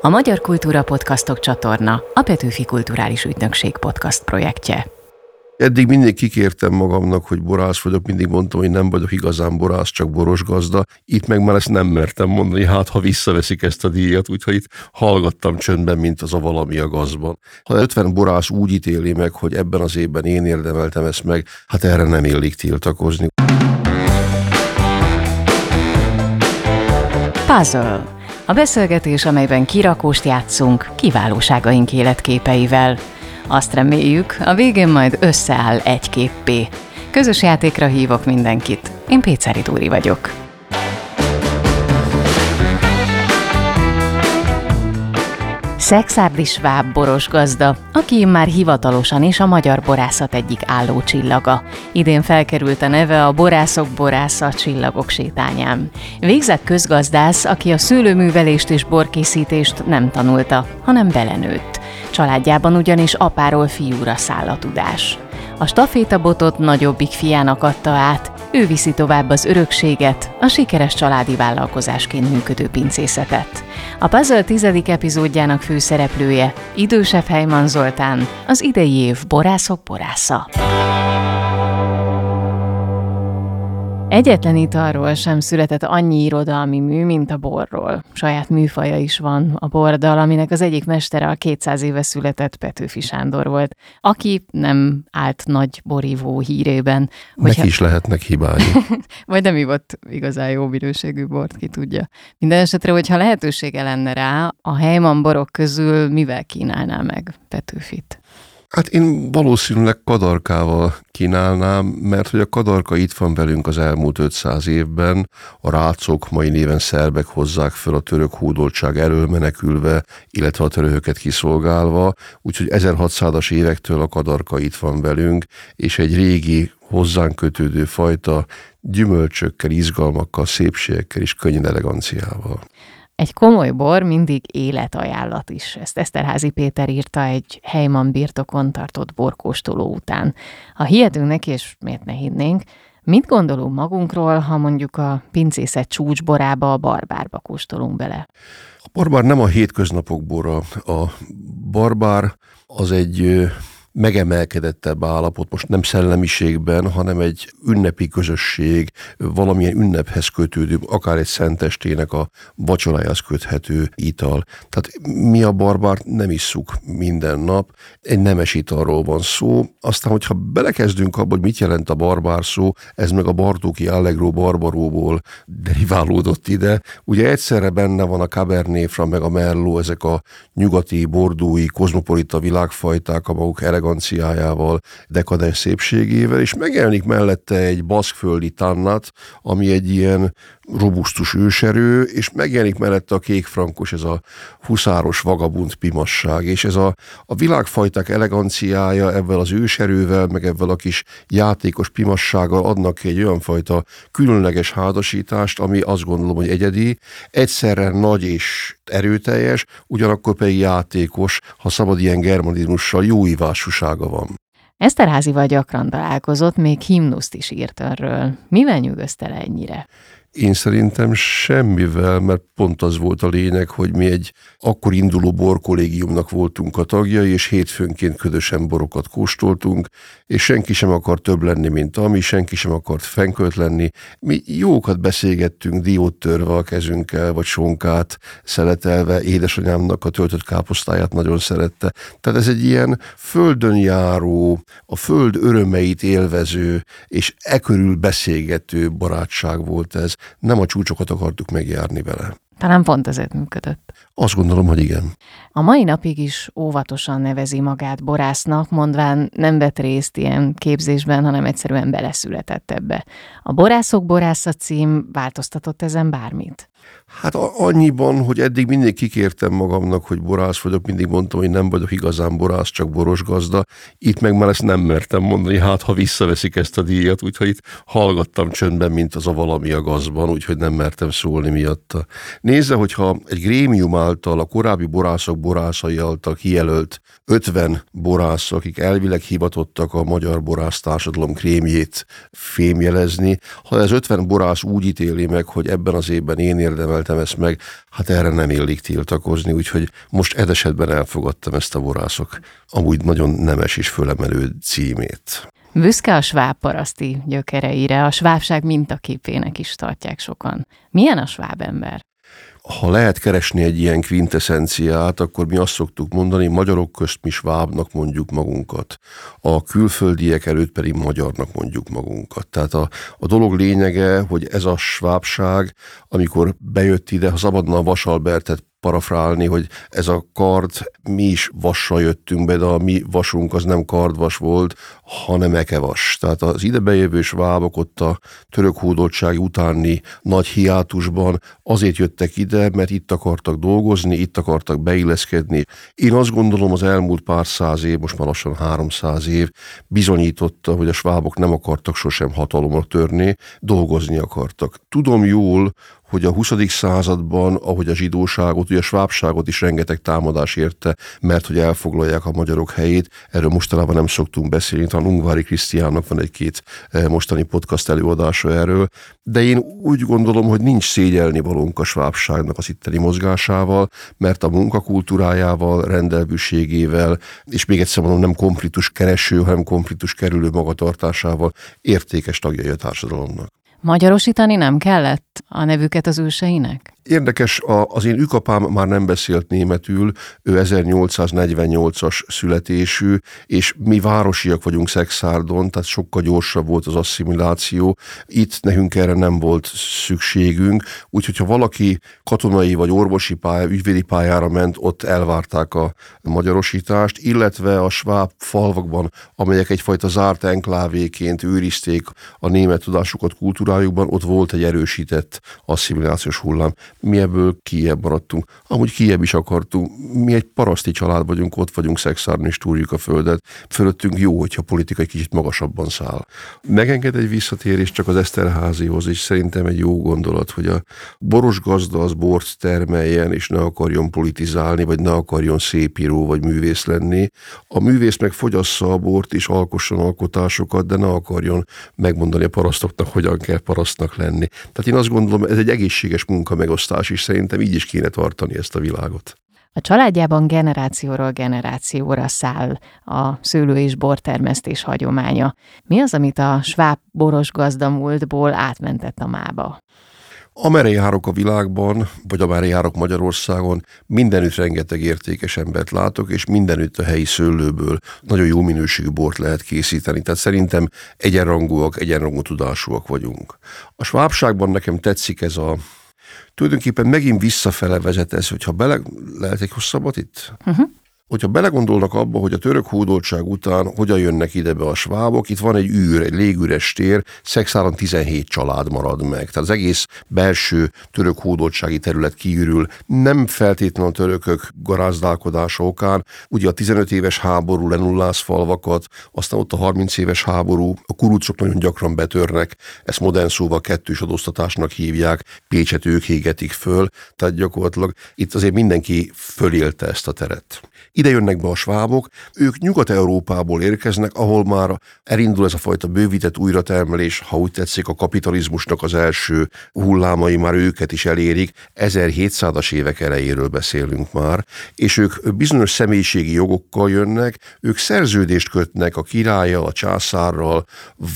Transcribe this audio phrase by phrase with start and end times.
[0.00, 4.86] A Magyar Kultúra Podcastok csatorna a Petőfi Kulturális Ügynökség podcast projektje.
[5.56, 10.10] Eddig mindig kikértem magamnak, hogy borász vagyok, mindig mondtam, hogy nem vagyok igazán borász, csak
[10.10, 10.84] boros gazda.
[11.04, 14.66] Itt meg már ezt nem mertem mondani, hát ha visszaveszik ezt a díjat, úgyhogy itt
[14.92, 17.38] hallgattam csöndben, mint az a valami a gazban.
[17.64, 21.84] Ha 50 borász úgy ítéli meg, hogy ebben az évben én érdemeltem ezt meg, hát
[21.84, 23.26] erre nem illik tiltakozni.
[27.46, 28.17] Puzzle.
[28.48, 32.98] A beszélgetés, amelyben kirakóst játszunk kiválóságaink életképeivel.
[33.46, 36.68] Azt reméljük, a végén majd összeáll egy képpé.
[37.10, 38.90] Közös játékra hívok mindenkit.
[39.08, 40.47] Én Péceri Dúri vagyok.
[45.88, 51.62] Szexárdi Schwab boros gazda, aki már hivatalosan is a magyar borászat egyik álló csillaga.
[51.92, 55.90] Idén felkerült a neve a Borászok Borásza Csillagok sétányán.
[56.20, 61.80] Végzett közgazdász, aki a szőlőművelést és borkészítést nem tanulta, hanem belenőtt.
[62.10, 65.18] Családjában ugyanis apáról fiúra száll a tudás.
[65.58, 72.30] A stafétabotot nagyobbik fiának adta át, ő viszi tovább az örökséget, a sikeres családi vállalkozásként
[72.30, 73.64] működő pincészetet.
[73.98, 80.48] A Puzzle tizedik epizódjának főszereplője, idősebb Heiman Zoltán, az idei év borászok borásza.
[84.08, 88.04] Egyetlen italról sem született annyi irodalmi mű, mint a borról.
[88.12, 93.00] Saját műfaja is van a bordal, aminek az egyik mestere a 200 éve született Petőfi
[93.00, 97.10] Sándor volt, aki nem állt nagy borívó hírében.
[97.34, 97.56] Hogyha...
[97.56, 98.62] Neki is lehetnek hibái.
[99.24, 102.08] Vagy nem ivott igazán jó minőségű bort, ki tudja.
[102.38, 108.20] Minden esetre, hogyha lehetősége lenne rá, a Heyman borok közül mivel kínálná meg Petőfit?
[108.68, 114.66] Hát én valószínűleg kadarkával kínálnám, mert hogy a kadarka itt van velünk az elmúlt 500
[114.66, 115.28] évben,
[115.60, 121.18] a rácok mai néven szerbek hozzák föl a török hódoltság elől menekülve, illetve a törököket
[121.18, 128.46] kiszolgálva, úgyhogy 1600-as évektől a kadarka itt van velünk, és egy régi hozzánk kötődő fajta
[128.80, 132.60] gyümölcsökkel, izgalmakkal, szépségekkel és könnyű eleganciával.
[133.18, 135.76] Egy komoly bor mindig életajánlat is.
[135.76, 140.34] Ezt Eszterházi Péter írta egy Heyman birtokon tartott borkóstoló után.
[140.74, 142.62] Ha hihetünk neki, és miért ne hinnénk,
[143.02, 148.28] mit gondolunk magunkról, ha mondjuk a pincészet csúcsborába, a barbárba kóstolunk bele?
[148.76, 150.56] A barbár nem a hétköznapok bora.
[150.86, 151.04] A
[151.70, 152.34] barbár
[152.66, 153.46] az egy
[153.98, 162.12] megemelkedettebb állapot, most nem szellemiségben, hanem egy ünnepi közösség, valamilyen ünnephez kötődő, akár egy szentestének
[162.12, 164.44] a vacsorájához köthető ital.
[164.68, 164.90] Tehát
[165.30, 167.70] mi a barbárt nem isszuk minden nap,
[168.00, 169.64] egy nemes italról van szó.
[169.80, 174.30] Aztán, hogyha belekezdünk abba, hogy mit jelent a barbár szó, ez meg a Bartóki Allegro
[174.30, 176.82] barbaróból deriválódott ide.
[177.04, 180.22] Ugye egyszerre benne van a Cabernet Franc, meg a Merlot, ezek a
[180.54, 189.10] nyugati, bordói, kozmopolita világfajták, a maguk eleganciájával, dekadens szépségével, és megjelenik mellette egy baszkföldi tannat,
[189.42, 190.34] ami egy ilyen
[190.76, 194.20] robusztus őserő, és megjelenik mellette a kékfrankos, ez a
[194.60, 196.94] huszáros vagabund pimasság, és ez a,
[197.26, 203.40] a világfajták eleganciája ebben az őserővel, meg ebben a kis játékos pimassággal adnak egy olyan
[203.40, 206.98] fajta különleges házasítást, ami azt gondolom, hogy egyedi,
[207.30, 214.36] egyszerre nagy és erőteljes, ugyanakkor pedig játékos, ha szabad ilyen germanizmussal, jó ivásúsága van.
[214.76, 218.34] Eszterházival gyakran találkozott, még himnuszt is írt erről.
[218.48, 219.86] Mivel nyugodsz ennyire?
[220.32, 226.30] Én szerintem semmivel, mert pont az volt a lényeg, hogy mi egy akkor induló borkollégiumnak
[226.30, 229.88] voltunk a tagjai, és hétfőnként ködösen borokat kóstoltunk,
[230.26, 233.88] és senki sem akart több lenni, mint ami, senki sem akart fenkölt lenni.
[234.18, 241.38] Mi jókat beszélgettünk, diót törve a kezünkkel, vagy sonkát szeletelve, édesanyámnak a töltött káposztáját nagyon
[241.38, 241.92] szerette.
[242.20, 249.66] Tehát ez egy ilyen földön járó, a föld örömeit élvező, és e körül beszélgető barátság
[249.66, 252.36] volt ez nem a csúcsokat akartuk megjárni vele.
[252.58, 253.92] Talán pont ezért működött.
[254.14, 255.12] Azt gondolom, hogy igen.
[255.52, 261.44] A mai napig is óvatosan nevezi magát borásznak, mondván nem vett részt ilyen képzésben, hanem
[261.44, 263.04] egyszerűen beleszületett ebbe.
[263.42, 266.70] A Borászok Borásza cím változtatott ezen bármit?
[267.08, 271.92] Hát annyiban, hogy eddig mindig kikértem magamnak, hogy borász vagyok, mindig mondtam, hogy nem vagyok
[271.92, 273.64] igazán borász, csak boros gazda.
[273.98, 277.62] Itt meg már ezt nem mertem mondani, hát ha visszaveszik ezt a díjat, úgyhogy itt
[277.86, 282.06] hallgattam csöndben, mint az a valami a gazban, úgyhogy nem mertem szólni miatta.
[282.40, 289.20] Nézze, hogyha egy grémium által, a korábbi borászok borászai által kijelölt 50 borász, akik elvileg
[289.20, 295.68] hivatottak a magyar borász társadalom krémjét fémjelezni, ha ez 50 borász úgy ítéli meg, hogy
[295.68, 296.58] ebben az évben én
[296.98, 297.60] érdemeltem ezt meg,
[297.90, 303.76] hát erre nem illik tiltakozni, úgyhogy most edesetben elfogadtam ezt a borászok amúgy nagyon nemes
[303.76, 305.48] és fölemelő címét.
[305.72, 310.66] Büszke a sváb paraszti gyökereire, a svábság mintaképének is tartják sokan.
[310.90, 312.00] Milyen a sváb ember?
[312.68, 317.92] Ha lehet keresni egy ilyen quintessenciát, akkor mi azt szoktuk mondani, magyarok közt mi svábnak
[317.92, 318.98] mondjuk magunkat.
[319.40, 322.46] A külföldiek előtt pedig magyarnak mondjuk magunkat.
[322.46, 322.88] Tehát a,
[323.18, 325.74] a dolog lényege, hogy ez a svábság,
[326.08, 330.70] amikor bejött ide, ha szabadna a Vasalbertet parafrálni, hogy ez a kard,
[331.02, 336.16] mi is vassal jöttünk be, de a mi vasunk az nem kardvas volt, hanem ekevas.
[336.20, 342.90] Tehát az idebejövő svábok ott a török hódoltság utáni nagy hiátusban azért jöttek ide, mert
[342.90, 345.64] itt akartak dolgozni, itt akartak beilleszkedni.
[345.94, 349.50] Én azt gondolom az elmúlt pár száz év, most már lassan 300 év
[349.86, 354.76] bizonyította, hogy a svábok nem akartak sosem hatalomra törni, dolgozni akartak.
[354.88, 355.72] Tudom jól,
[356.08, 356.52] hogy a 20.
[356.68, 362.32] században, ahogy a zsidóságot, ugye a svábságot is rengeteg támadás érte, mert hogy elfoglalják a
[362.32, 363.10] magyarok helyét.
[363.30, 368.88] Erről mostanában nem szoktunk beszélni, talán Ungvári Krisztiánnak van egy-két eh, mostani podcast előadása erről,
[369.22, 374.48] de én úgy gondolom, hogy nincs szégyelni valónk a svábságnak az itteni mozgásával, mert a
[374.48, 382.68] munkakultúrájával, rendelvűségével, és még egyszer mondom, nem konfliktus kereső, hanem konfliktus kerülő magatartásával értékes tagjai
[382.68, 383.57] a társadalomnak.
[383.80, 386.92] Magyarosítani nem kellett a nevüket az őseinek?
[387.08, 390.12] Érdekes, az én ükapám már nem beszélt németül,
[390.42, 393.16] ő 1848-as születésű,
[393.46, 397.98] és mi városiak vagyunk Szexárdon, tehát sokkal gyorsabb volt az asszimiláció.
[398.26, 399.70] Itt nekünk erre nem volt
[400.06, 407.18] szükségünk, úgyhogy ha valaki katonai vagy orvosi pálya, ügyvédi pályára ment, ott elvárták a magyarosítást,
[407.18, 412.06] illetve a sváb falvakban, amelyek egyfajta zárt enklávéként őrizték
[412.38, 418.44] a német tudásukat, kultúrájukban, ott volt egy erősített asszimilációs hullám mi ebből kiebb maradtunk.
[418.66, 419.90] Amúgy kiebb is akartunk.
[420.12, 423.42] Mi egy paraszti család vagyunk, ott vagyunk szexárni és túrjuk a földet.
[423.68, 426.26] Fölöttünk jó, hogyha politika egy kicsit magasabban száll.
[426.68, 430.82] Megenged egy visszatérés csak az Eszterházihoz, és szerintem egy jó gondolat, hogy a
[431.18, 436.84] boros gazda az bort termeljen, és ne akarjon politizálni, vagy ne akarjon szépíró vagy művész
[436.84, 437.28] lenni.
[437.68, 441.64] A művész meg fogyassza a bort, és alkosson alkotásokat, de ne akarjon
[441.94, 444.46] megmondani a parasztoknak, hogyan kell parasztnak lenni.
[444.46, 448.08] Tehát én azt gondolom, ez egy egészséges munka megosztás megosztás is szerintem így is kéne
[448.08, 449.34] tartani ezt a világot.
[449.72, 455.54] A családjában generációról generációra száll a szőlő- és bortermesztés hagyománya.
[455.84, 459.78] Mi az, amit a sváb boros gazdamúltból átmentett a mába?
[460.52, 466.96] Amerre járok a világban, vagy amerre járok Magyarországon, mindenütt rengeteg értékes embert látok, és mindenütt
[466.96, 470.22] a helyi szőlőből nagyon jó minőségű bort lehet készíteni.
[470.22, 473.58] Tehát szerintem egyenrangúak, egyenrangú tudásúak vagyunk.
[473.96, 475.76] A svábságban nekem tetszik ez a
[476.54, 479.00] tulajdonképpen megint visszafele vezet ez, hogyha bele...
[479.38, 480.52] Lehet egy hosszabbat itt?
[480.66, 480.90] Uh-huh
[481.28, 485.58] hogyha belegondolnak abba, hogy a török hódoltság után hogyan jönnek ide be a svábok, itt
[485.58, 489.50] van egy űr, egy légüres tér, Szexáron 17 család marad meg.
[489.50, 492.86] Tehát az egész belső török hódoltsági terület kiürül.
[493.06, 496.24] Nem feltétlenül a törökök garázdálkodása okán.
[496.48, 501.58] Ugye a 15 éves háború lenullász falvakat, aztán ott a 30 éves háború, a kurucok
[501.58, 508.12] nagyon gyakran betörnek, ezt modern szóval kettős adóztatásnak hívják, Pécset ők égetik föl, tehát gyakorlatilag
[508.34, 510.80] itt azért mindenki fölélte ezt a teret.
[511.18, 516.58] Ide jönnek be a svábok, ők Nyugat-Európából érkeznek, ahol már elindul ez a fajta bővített
[516.58, 523.20] újratermelés, ha úgy tetszik, a kapitalizmusnak az első hullámai már őket is elérik, 1700-as évek
[523.20, 529.92] elejéről beszélünk már, és ők bizonyos személyiségi jogokkal jönnek, ők szerződést kötnek a királlyal, a
[529.92, 530.84] császárral,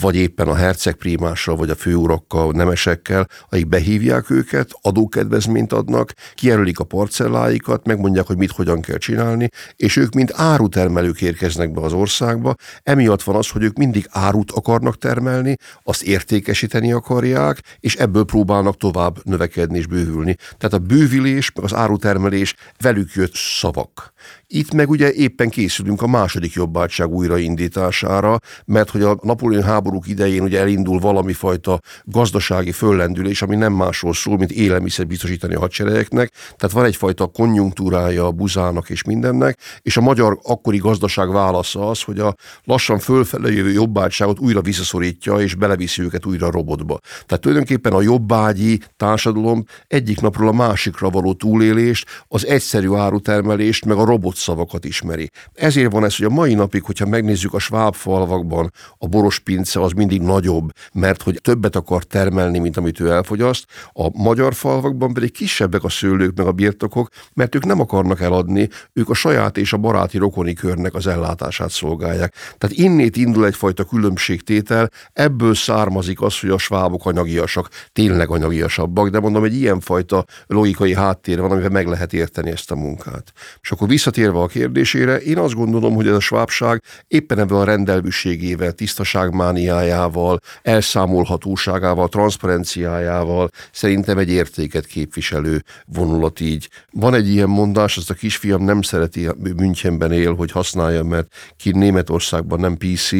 [0.00, 6.84] vagy éppen a hercegprímással, vagy a főurakkal, nemesekkel, akik behívják őket, adókedvezményt adnak, kijelölik a
[6.84, 12.54] parcelláikat, megmondják, hogy mit hogyan kell csinálni, és ők mind árutermelők érkeznek be az országba,
[12.82, 18.76] emiatt van az, hogy ők mindig árut akarnak termelni, azt értékesíteni akarják, és ebből próbálnak
[18.76, 20.36] tovább növekedni és bővülni.
[20.58, 24.12] Tehát a bővülés, az árutermelés velük jött szavak.
[24.46, 30.42] Itt meg ugye éppen készülünk a második jobbátság újraindítására, mert hogy a Napóleon háborúk idején
[30.42, 36.32] ugye elindul valami fajta gazdasági föllendülés, ami nem másról szól, mint élelmiszer biztosítani a hadseregeknek.
[36.56, 42.02] Tehát van egyfajta konjunktúrája a buzának és mindennek, és a magyar akkori gazdaság válasza az,
[42.02, 46.98] hogy a lassan fölfele jövő jobbágyságot újra visszaszorítja, és beleviszi őket újra a robotba.
[47.26, 53.96] Tehát tulajdonképpen a jobbágyi társadalom egyik napról a másikra való túlélést, az egyszerű árutermelést, meg
[53.96, 55.30] a robotszavakat ismeri.
[55.54, 59.92] Ezért van ez, hogy a mai napig, hogyha megnézzük a sváb falvakban, a borospince az
[59.92, 65.32] mindig nagyobb, mert hogy többet akar termelni, mint amit ő elfogyaszt, a magyar falvakban pedig
[65.32, 69.72] kisebbek a szőlők meg a birtokok, mert ők nem akarnak eladni, ők a saját és
[69.72, 72.34] a baráti rokoni körnek az ellátását szolgálják.
[72.58, 79.20] Tehát innét indul egyfajta különbségtétel, ebből származik az, hogy a svábok anyagiasak, tényleg anyagiasabbak, de
[79.20, 83.32] mondom, egy ilyenfajta logikai háttér van, amivel meg lehet érteni ezt a munkát.
[83.60, 87.64] És akkor visszatérve a kérdésére, én azt gondolom, hogy ez a svábság éppen ebben a
[87.64, 96.68] rendelvűségével, tisztaságmániájával, elszámolhatóságával, transzparenciájával szerintem egy értéket képviselő vonulat így.
[96.90, 101.70] Van egy ilyen mondás, azt a kisfiam nem szereti, Münchenben él, hogy használja, mert ki
[101.70, 103.10] Németországban nem PC,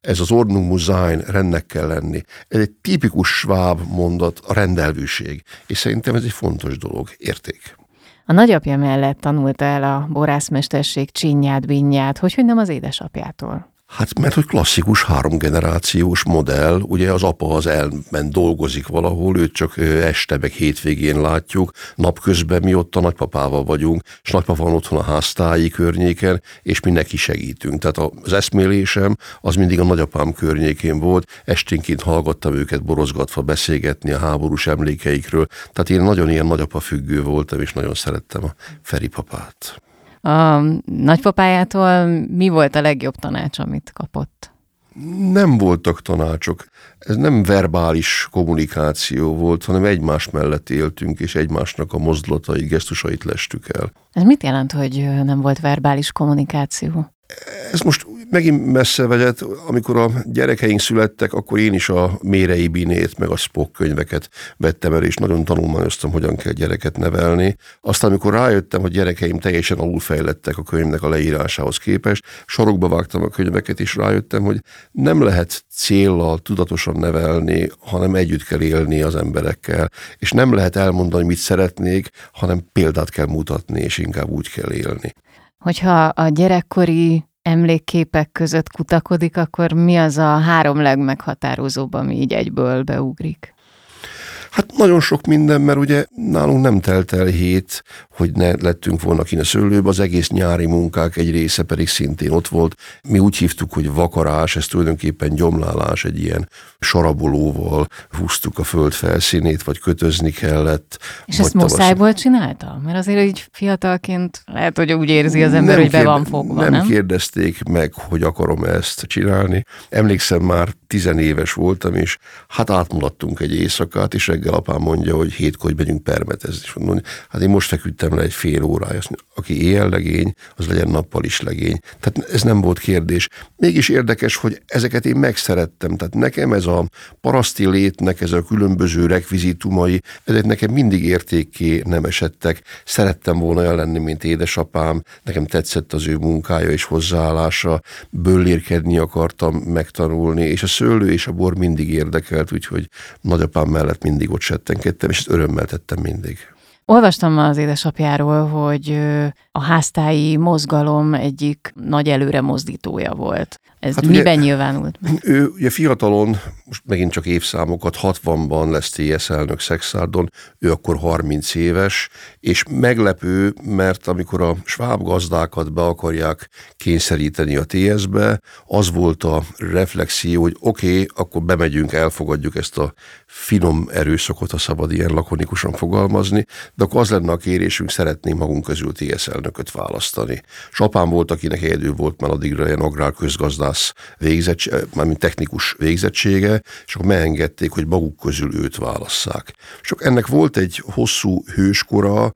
[0.00, 2.22] ez az Ordnung muss sein, rendnek kell lenni.
[2.48, 7.76] Ez egy tipikus sváb mondat, a rendelvűség, és szerintem ez egy fontos dolog, érték.
[8.26, 13.76] A nagyapja mellett tanulta el a borászmesterség csinyát, binnyát, hogy, hogy nem az édesapjától.
[13.88, 19.76] Hát mert hogy klasszikus háromgenerációs modell, ugye az apa az elment dolgozik valahol, őt csak
[19.76, 25.02] este meg hétvégén látjuk, napközben mi ott a nagypapával vagyunk, és nagypapa van otthon a
[25.02, 27.80] háztáji környéken, és mi neki segítünk.
[27.80, 34.18] Tehát az eszmélésem az mindig a nagyapám környékén volt, esténként hallgattam őket borozgatva beszélgetni a
[34.18, 39.82] háborús emlékeikről, tehát én nagyon ilyen nagyapa függő voltam, és nagyon szerettem a Feri papát.
[40.20, 44.50] A nagypapájától mi volt a legjobb tanács, amit kapott?
[45.32, 46.64] Nem voltak tanácsok.
[46.98, 53.68] Ez nem verbális kommunikáció volt, hanem egymás mellett éltünk, és egymásnak a mozdulatait, gesztusait lestük
[53.78, 53.92] el.
[54.12, 57.12] Ez mit jelent, hogy nem volt verbális kommunikáció?
[57.72, 63.18] Ez most megint messze vezet, amikor a gyerekeink születtek, akkor én is a Mérei Binét,
[63.18, 67.56] meg a Spock könyveket vettem el, és nagyon tanulmányoztam, hogyan kell gyereket nevelni.
[67.80, 73.28] Aztán, amikor rájöttem, hogy gyerekeim teljesen alulfejlettek a könyvnek a leírásához képest, sorokba vágtam a
[73.28, 74.60] könyveket, és rájöttem, hogy
[74.92, 81.26] nem lehet céllal tudatosan nevelni, hanem együtt kell élni az emberekkel, és nem lehet elmondani,
[81.26, 85.12] mit szeretnék, hanem példát kell mutatni, és inkább úgy kell élni.
[85.58, 92.82] Hogyha a gyerekkori emlékképek között kutakodik, akkor mi az a három legmeghatározóbb, ami így egyből
[92.82, 93.54] beugrik?
[94.58, 99.22] Hát nagyon sok minden, mert ugye nálunk nem telt el hét, hogy ne lettünk volna
[99.22, 102.74] kine szőlőbe, az egész nyári munkák egy része pedig szintén ott volt.
[103.08, 106.48] Mi úgy hívtuk, hogy vakarás, ez tulajdonképpen gyomlálás, egy ilyen
[106.78, 110.98] sarabolóval húztuk a föld felszínét, vagy kötözni kellett.
[111.26, 112.80] És ezt muszájból csinálta?
[112.84, 116.60] Mert azért így fiatalként lehet, hogy úgy érzi az ember, nem hogy be van fogva,
[116.60, 116.72] nem?
[116.72, 119.64] Nem kérdezték meg, hogy akarom ezt csinálni.
[119.88, 125.72] Emlékszem, már tizenéves voltam, és hát átmulattunk egy éjszakát, és reggel apám mondja, hogy hétkor
[125.74, 126.60] megyünk permetezni.
[126.62, 129.00] És mondom, hát én most feküdtem le egy fél órája.
[129.34, 131.78] Aki éjjel legény, az legyen nappal is legény.
[132.00, 133.28] Tehát ez nem volt kérdés.
[133.56, 135.96] Mégis érdekes, hogy ezeket én megszerettem.
[135.96, 136.88] Tehát nekem ez a
[137.20, 142.62] paraszti létnek, ez a különböző rekvizitumai, ezek nekem mindig értékké nem esettek.
[142.84, 145.02] Szerettem volna olyan lenni, mint édesapám.
[145.22, 147.80] Nekem tetszett az ő munkája és hozzáállása.
[148.10, 152.88] Böllérkedni akartam megtanulni, és a szőlő és a bor mindig érdekelt, úgyhogy
[153.20, 156.38] nagyapám mellett mindig ott settenkedtem, és örömmel tettem mindig.
[156.84, 158.98] Olvastam az édesapjáról, hogy
[159.52, 163.60] a háztáji mozgalom egyik nagy előre mozdítója volt.
[163.80, 164.98] Ez hát miben ugye, nyilvánult?
[165.22, 171.54] Ő ugye fiatalon, most megint csak évszámokat, 60-ban lesz TS elnök Szexárdon, ő akkor 30
[171.54, 172.08] éves,
[172.40, 179.42] és meglepő, mert amikor a sváb gazdákat be akarják kényszeríteni a TS-be, az volt a
[179.56, 182.92] reflexió, hogy oké, okay, akkor bemegyünk, elfogadjuk ezt a
[183.26, 186.44] finom erőszakot, ha szabad ilyen lakonikusan fogalmazni,
[186.74, 190.42] de akkor az lenne a kérésünk, szeretném magunk közül TS elnököt választani.
[190.70, 193.12] És apám volt, akinek egyedül volt már addigra ilyen agrár
[193.68, 199.54] közgazdász végzettség, mármint technikus végzettsége, és akkor megengedték, hogy maguk közül őt válasszák.
[199.82, 202.32] És ennek volt egy hosszú hőskora,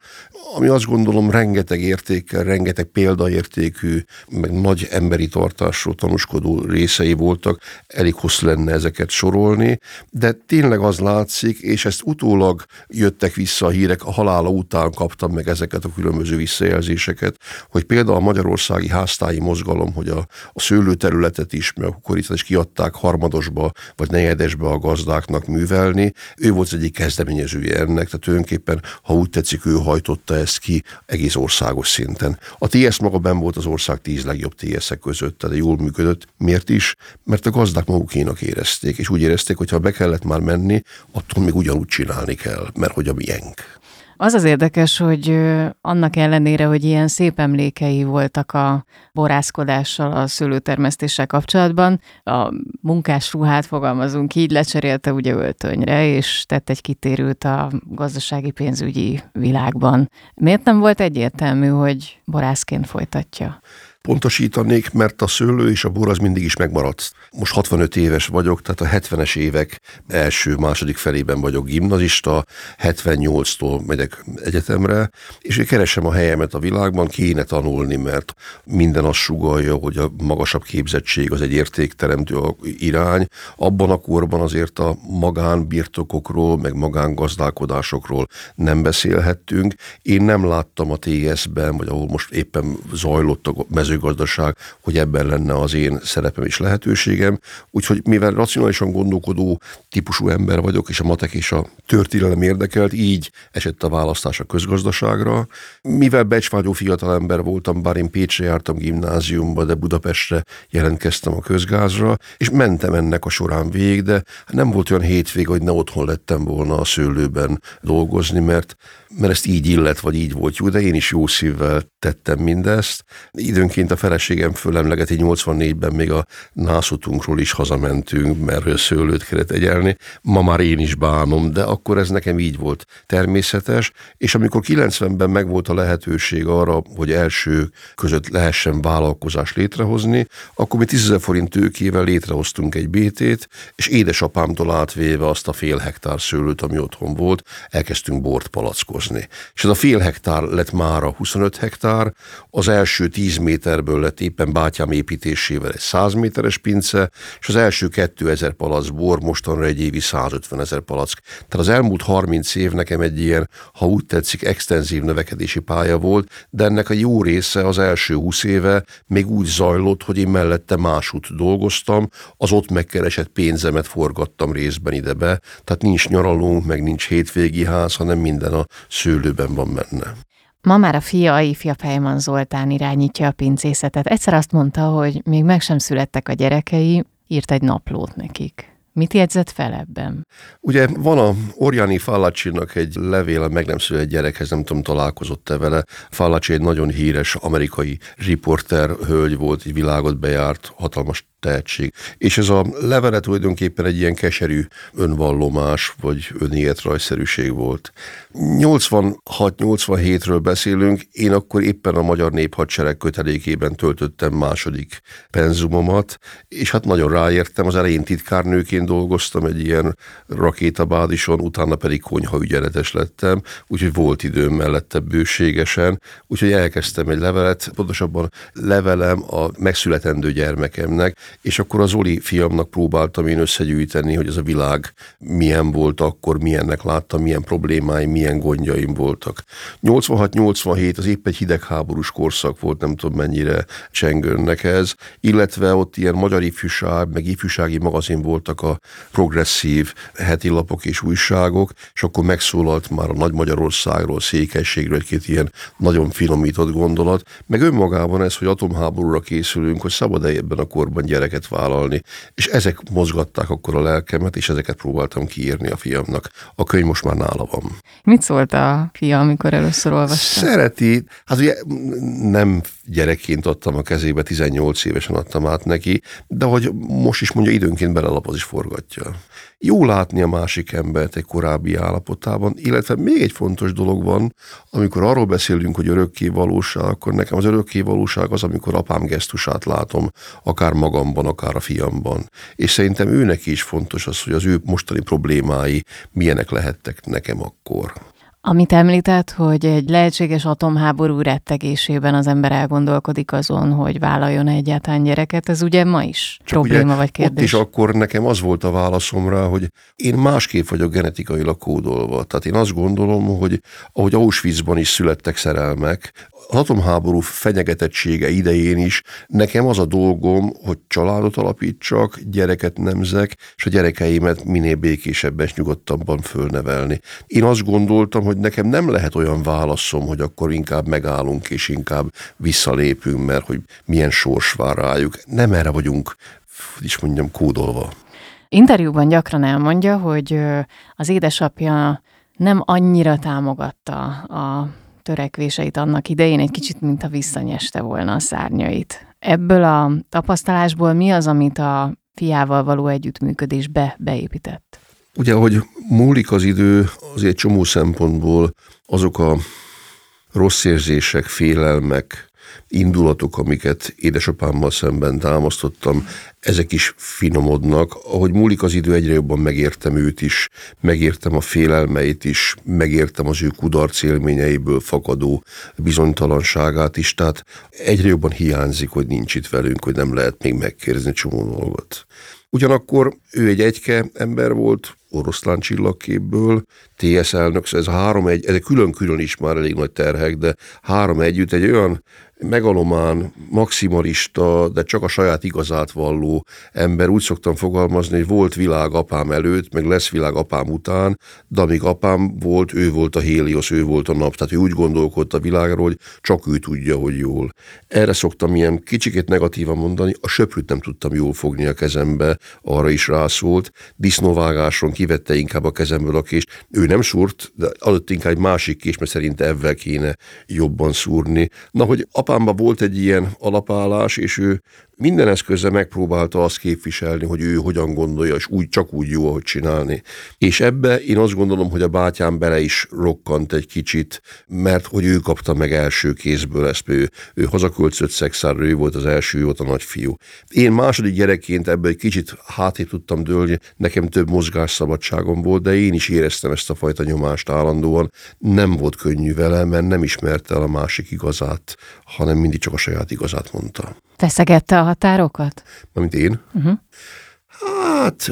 [0.55, 8.15] ami azt gondolom rengeteg értékkel, rengeteg példaértékű, meg nagy emberi tartásról tanúskodó részei voltak, elég
[8.15, 9.79] hosszú lenne ezeket sorolni,
[10.11, 15.33] de tényleg az látszik, és ezt utólag jöttek vissza a hírek, a halála után kaptam
[15.33, 17.37] meg ezeket a különböző visszajelzéseket,
[17.71, 22.37] hogy például a magyarországi háztáji mozgalom, hogy a, a szőlőterület területet is, meg a kukoricát
[22.37, 26.13] is kiadták harmadosba vagy negyedesbe a gazdáknak művelni.
[26.37, 30.83] Ő volt az egyik kezdeményezője ennek, tehát tulajdonképpen, ha úgy tetszik, ő hajtotta ezt ki
[31.07, 32.39] egész országos szinten.
[32.59, 36.27] A TS maga ben volt az ország tíz legjobb TS-ek között, tehát jól működött.
[36.39, 36.97] Miért is?
[37.25, 41.45] Mert a gazdák magukénak érezték, és úgy érezték, hogy ha be kellett már menni, attól
[41.45, 43.81] még ugyanúgy csinálni kell, mert hogy a miénk.
[44.23, 45.41] Az az érdekes, hogy
[45.81, 53.67] annak ellenére, hogy ilyen szép emlékei voltak a borászkodással, a szőlőtermesztéssel kapcsolatban, a munkás ruhát
[53.67, 60.11] fogalmazunk így, lecserélte ugye öltönyre, és tett egy kitérőt a gazdasági pénzügyi világban.
[60.35, 63.61] Miért nem volt egyértelmű, hogy borászként folytatja?
[64.03, 67.13] Pontosítanék, mert a szőlő és a bor az mindig is megmaradt.
[67.33, 72.45] Most 65 éves vagyok, tehát a 70-es évek első, második felében vagyok gimnazista,
[72.83, 79.19] 78-tól megyek egyetemre, és én keresem a helyemet a világban, kéne tanulni, mert minden azt
[79.19, 83.27] sugalja, hogy a magasabb képzettség az egy értékteremtő irány.
[83.57, 89.75] Abban a korban azért a magánbirtokokról, meg magángazdálkodásokról nem beszélhettünk.
[90.03, 95.27] Én nem láttam a TS-ben, vagy ahol most éppen zajlott a mező mezőgazdaság, hogy ebben
[95.27, 97.39] lenne az én szerepem és lehetőségem.
[97.71, 103.31] Úgyhogy mivel racionálisan gondolkodó típusú ember vagyok, és a matek és a történelem érdekelt, így
[103.51, 105.47] esett a választás a közgazdaságra.
[105.83, 112.51] Mivel becsvágyó fiatalember voltam, bár én Pécsre jártam gimnáziumba, de Budapestre jelentkeztem a közgázra, és
[112.51, 116.79] mentem ennek a során végig, de nem volt olyan hétvég, hogy ne otthon lettem volna
[116.79, 118.77] a szőlőben dolgozni, mert
[119.19, 123.05] mert ezt így illet, vagy így volt jó, de én is jó szívvel tettem mindezt.
[123.31, 129.97] Időnként a feleségem fölemlegeti 84-ben még a nászutunkról is hazamentünk, mert szőlőt kellett egyelni.
[130.23, 135.31] Ma már én is bánom, de akkor ez nekem így volt természetes, és amikor 90-ben
[135.31, 142.05] megvolt a lehetőség arra, hogy első között lehessen vállalkozást létrehozni, akkor mi 10 forint tőkével
[142.05, 148.23] létrehoztunk egy BT-t, és édesapámtól átvéve azt a fél hektár szőlőt, ami otthon volt, elkezdtünk
[148.23, 149.29] bort palackozni dolgozni.
[149.55, 152.13] És ez a fél hektár lett már a 25 hektár,
[152.51, 157.89] az első 10 méterből lett éppen bátyám építésével egy 100 méteres pince, és az első
[157.89, 161.23] 2000 palack bor mostanra egy évi 150 ezer palack.
[161.49, 166.47] Tehát az elmúlt 30 év nekem egy ilyen, ha úgy tetszik, extenzív növekedési pálya volt,
[166.51, 170.77] de ennek a jó része az első 20 éve még úgy zajlott, hogy én mellette
[170.77, 177.65] másút dolgoztam, az ott megkeresett pénzemet forgattam részben ide-be, tehát nincs nyaralunk, meg nincs hétvégi
[177.65, 180.13] ház, hanem minden a szőlőben van benne.
[180.63, 184.07] Ma már a fia, ifja Fejman Zoltán irányítja a pincészetet.
[184.07, 188.73] Egyszer azt mondta, hogy még meg sem születtek a gyerekei, írt egy naplót nekik.
[188.95, 190.27] Mit jegyzett fel ebben?
[190.61, 195.85] Ugye van a Oriani Fallacsinak egy levél meg nem született gyerekhez, nem tudom, találkozott-e vele.
[196.11, 201.93] Fallacsi egy nagyon híres amerikai riporter hölgy volt, egy világot bejárt, hatalmas tehetség.
[202.19, 207.93] És ez a levele tulajdonképpen egy ilyen keserű önvallomás, vagy önéletrajszerűség volt.
[208.35, 216.19] 86-87-ről beszélünk, én akkor éppen a Magyar Néphadsereg kötelékében töltöttem második penzumomat,
[216.49, 222.93] és hát nagyon ráértem, az elején titkárnőként dolgoztam egy ilyen rakétabádison, utána pedig konyha ügyeletes
[222.93, 231.17] lettem, úgyhogy volt időm mellette bőségesen, úgyhogy elkezdtem egy levelet, pontosabban levelem a megszületendő gyermekemnek,
[231.43, 236.43] és akkor az Oli fiamnak próbáltam én összegyűjteni, hogy ez a világ milyen volt akkor,
[236.43, 239.43] milyennek láttam, milyen problémáim, milyen gondjaim voltak.
[239.83, 246.15] 86-87 az épp egy hidegháborús korszak volt, nem tudom mennyire csengőnnek ez, illetve ott ilyen
[246.15, 248.79] magyar ifjúság, meg ifjúsági magazin voltak a
[249.13, 255.53] progresszív heti lapok és újságok, és akkor megszólalt már a Nagy Magyarországról, Székelységről egy-két ilyen
[255.77, 261.33] nagyon finomított gondolat, meg önmagában ez, hogy atomháborúra készülünk, hogy szabad-e ebben a korban gyerek
[261.33, 262.03] gyereket vállalni,
[262.35, 266.31] és ezek mozgatták akkor a lelkemet, és ezeket próbáltam kiírni a fiamnak.
[266.55, 267.63] A könyv most már nála van.
[268.13, 270.47] Mit szólt a fia, amikor először olvasta?
[270.47, 271.55] Szereti, hát ugye
[272.23, 277.53] nem gyerekként adtam a kezébe, 18 évesen adtam át neki, de hogy most is mondja,
[277.53, 279.03] időnként belelapoz is forgatja.
[279.65, 284.35] Jó látni a másik embert egy korábbi állapotában, illetve még egy fontos dolog van,
[284.71, 289.65] amikor arról beszélünk, hogy örökké valóság, akkor nekem az örökké valóság az, amikor apám gesztusát
[289.65, 290.11] látom,
[290.43, 292.31] akár magamban, akár a fiamban.
[292.55, 297.93] És szerintem őnek is fontos az, hogy az ő mostani problémái milyenek lehettek nekem akkor.
[298.45, 305.49] Amit említett, hogy egy lehetséges atomháború rettegésében az ember elgondolkodik azon, hogy vállaljon egyáltalán gyereket,
[305.49, 307.37] ez ugye ma is Csak probléma ugye vagy kérdés.
[307.39, 312.25] Ott is akkor nekem az volt a válaszom rá, hogy én másképp vagyok genetikailag kódolva.
[312.25, 313.61] Tehát én azt gondolom, hogy
[313.93, 316.13] ahogy Auschwitzban is születtek szerelmek,
[316.49, 323.67] az atomháború fenyegetettsége idején is nekem az a dolgom, hogy családot alapítsak, gyereket nemzek, és
[323.67, 327.01] a gyerekeimet minél békésebben és nyugodtabban fölnevelni.
[327.27, 332.07] Én azt gondoltam, hogy nekem nem lehet olyan válaszom, hogy akkor inkább megállunk és inkább
[332.37, 335.15] visszalépünk, mert hogy milyen sors vár rájuk.
[335.27, 336.17] Nem erre vagyunk,
[336.81, 337.91] is mondjam, kódolva.
[338.49, 340.41] Interjúban gyakran elmondja, hogy
[340.97, 342.03] az édesapja
[342.37, 344.69] nem annyira támogatta a
[345.03, 349.07] törekvéseit annak idején, egy kicsit, mint a visszanyeste volna a szárnyait.
[349.19, 354.82] Ebből a tapasztalásból mi az, amit a fiával való együttműködésbe beépített?
[355.17, 358.55] Ugye, hogy múlik az idő, azért csomó szempontból
[358.87, 359.37] azok a
[360.33, 362.31] rossz érzések, félelmek,
[362.69, 366.07] indulatok, amiket édesapámmal szemben támasztottam,
[366.41, 367.95] ezek is finomodnak.
[368.05, 370.49] Ahogy múlik az idő, egyre jobban megértem őt is,
[370.81, 375.45] megértem a félelmeit is, megértem az ő kudarc élményeiből fakadó
[375.77, 381.13] bizonytalanságát is, tehát egyre jobban hiányzik, hogy nincs itt velünk, hogy nem lehet még megkérdezni
[381.13, 382.07] csomó dolgot.
[382.55, 386.63] Ugyanakkor ő egy egyke ember volt, oroszlán csillagképből,
[386.97, 391.21] TS elnök, szóval ez három egy, ezek külön-külön is már elég nagy terhek, de három
[391.21, 392.05] együtt egy olyan
[392.43, 397.09] megalomán, maximalista, de csak a saját igazát valló ember.
[397.09, 401.83] Úgy szoktam fogalmazni, hogy volt világ apám előtt, meg lesz világ apám után, de amíg
[401.83, 404.35] apám volt, ő volt a Héliosz, ő volt a nap.
[404.37, 407.53] Tehát ő úgy gondolkodott a világról, hogy csak ő tudja, hogy jól.
[407.89, 412.91] Erre szoktam ilyen kicsikét negatívan mondani, a söprűt nem tudtam jól fogni a kezembe, arra
[412.91, 413.71] is rászólt.
[413.97, 416.67] Disznóvágáson kivette inkább a kezemből a kést.
[416.71, 421.49] Ő nem szúrt, de adott inkább egy másik kés, mert szerint ebben kéne jobban szúrni.
[421.71, 424.63] Na, hogy apám apámban volt egy ilyen alapállás, és ő
[425.03, 429.43] minden eszközzel megpróbálta azt képviselni, hogy ő hogyan gondolja, és úgy, csak úgy jó, ahogy
[429.43, 430.03] csinálni.
[430.39, 435.05] És ebbe én azt gondolom, hogy a bátyám bele is rokkant egy kicsit, mert hogy
[435.05, 439.45] ő kapta meg első kézből ezt, ő, ő hazaköltözött szexárra, ő volt az első, ő
[439.45, 440.17] volt a nagyfiú.
[440.49, 445.93] Én második gyerekként ebből egy kicsit hátét tudtam dőlni, nekem több mozgásszabadságom volt, de én
[445.93, 448.13] is éreztem ezt a fajta nyomást állandóan.
[448.39, 452.77] Nem volt könnyű vele, mert nem ismerte el a másik igazát, hanem mindig csak a
[452.77, 453.97] saját igazát mondta.
[454.17, 455.63] Feszegette a határokat?
[455.93, 456.41] Mint én?
[456.55, 456.79] Uh-huh.
[457.83, 458.31] Hát,